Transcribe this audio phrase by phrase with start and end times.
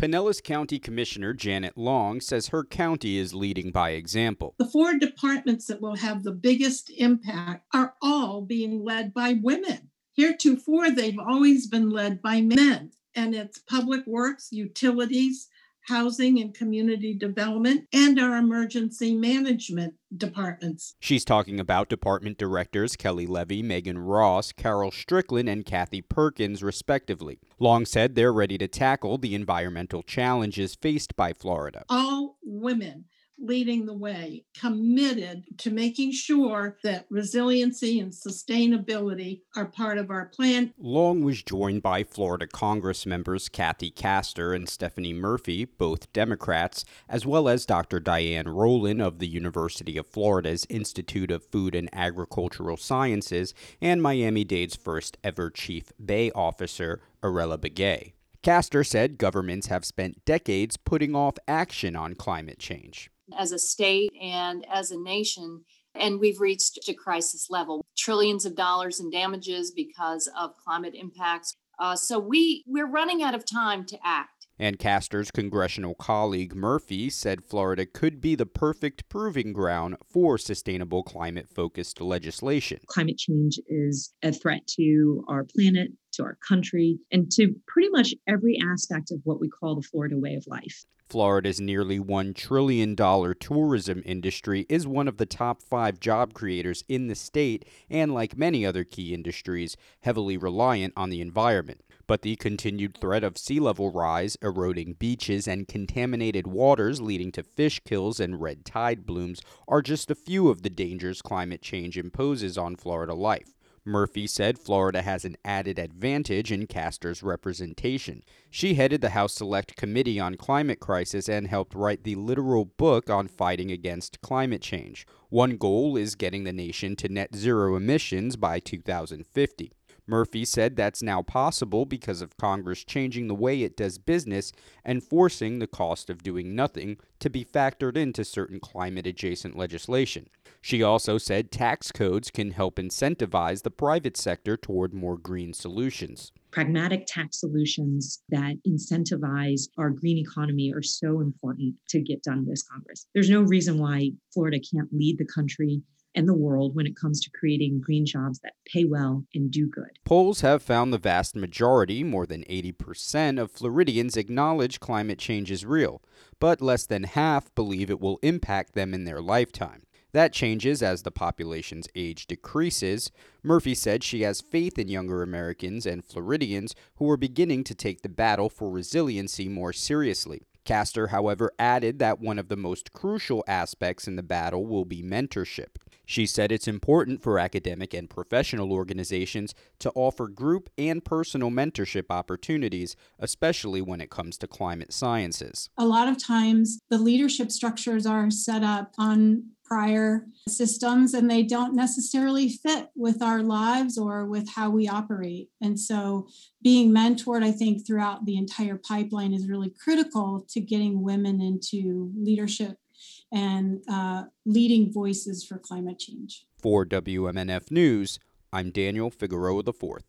[0.00, 4.54] Pinellas County Commissioner Janet Long says her county is leading by example.
[4.56, 9.90] The four departments that will have the biggest impact are all being led by women.
[10.14, 15.48] Heretofore, they've always been led by men, and it's public works, utilities,
[15.88, 20.94] housing and community development, and our emergency management departments.
[21.00, 27.38] She's talking about department directors Kelli Levy, Megan Ross, Carol Stricklin, and Cathie Perkins, respectively.
[27.58, 31.84] Long said they're ready to tackle the environmental challenges faced by Florida.
[31.88, 33.04] All women
[33.40, 40.26] leading the way, committed to making sure that resiliency and sustainability are part of our
[40.26, 40.72] plan.
[40.78, 47.24] Long was joined by Florida Congress members Kathy Castor and Stephanie Murphy, both Democrats, as
[47.24, 48.00] well as Dr.
[48.00, 54.44] Diane Rowland of the University of Florida's Institute of Food and Agricultural Sciences and Miami
[54.44, 58.12] Dade's first ever Chief Bay Officer, Irela Bague.
[58.42, 64.10] Castor said governments have spent decades putting off action on climate change as a state
[64.20, 65.64] and as a nation.
[65.94, 71.54] And we've reached a crisis level, trillions of dollars in damages because of climate impacts.
[71.78, 74.40] Uh, so we, we're running out of time to act.
[74.60, 81.02] And Castor's congressional colleague Murphy said Florida could be the perfect proving ground for sustainable
[81.02, 82.80] climate focused legislation.
[82.86, 88.14] Climate change is a threat to our planet, to our country, and to pretty much
[88.26, 90.84] every aspect of what we call the Florida way of life.
[91.10, 97.08] Florida's nearly $1 trillion tourism industry is one of the top five job creators in
[97.08, 101.82] the state and, like many other key industries, heavily reliant on the environment.
[102.06, 107.42] But the continued threat of sea level rise, eroding beaches, and contaminated waters leading to
[107.42, 111.98] fish kills and red tide blooms are just a few of the dangers climate change
[111.98, 113.54] imposes on Florida life.
[113.84, 118.22] Murphy said Florida has an added advantage in Castor's representation.
[118.50, 123.08] She headed the House Select Committee on Climate Crisis and helped write the literal book
[123.08, 125.06] on fighting against climate change.
[125.30, 129.72] One goal is getting the nation to net zero emissions by 2050.
[130.10, 134.52] Murphy said that's now possible because of Congress changing the way it does business
[134.84, 140.28] and forcing the cost of doing nothing to be factored into certain climate adjacent legislation.
[140.60, 146.32] She also said tax codes can help incentivize the private sector toward more green solutions.
[146.50, 152.64] Pragmatic tax solutions that incentivize our green economy are so important to get done this
[152.64, 153.06] Congress.
[153.14, 155.82] There's no reason why Florida can't lead the country
[156.14, 159.68] and the world when it comes to creating green jobs that pay well and do
[159.68, 159.98] good.
[160.04, 165.64] Polls have found the vast majority, more than 80%, of Floridians acknowledge climate change is
[165.64, 166.02] real,
[166.38, 169.82] but less than half believe it will impact them in their lifetime.
[170.12, 173.12] That changes as the population's age decreases.
[173.44, 178.02] Murphy said she has faith in younger Americans and Floridians who are beginning to take
[178.02, 180.42] the battle for resiliency more seriously.
[180.64, 185.02] Castor, however, added that one of the most crucial aspects in the battle will be
[185.02, 185.76] mentorship.
[186.10, 192.06] She said it's important for academic and professional organizations to offer group and personal mentorship
[192.10, 195.70] opportunities, especially when it comes to climate sciences.
[195.78, 201.44] A lot of times, the leadership structures are set up on prior systems and they
[201.44, 205.48] don't necessarily fit with our lives or with how we operate.
[205.60, 206.26] And so,
[206.60, 212.10] being mentored, I think, throughout the entire pipeline is really critical to getting women into
[212.16, 212.78] leadership
[213.32, 216.46] and uh, leading voices for climate change.
[216.60, 218.18] For WMNF News,
[218.52, 220.02] I'm Daniel Figueroa IV.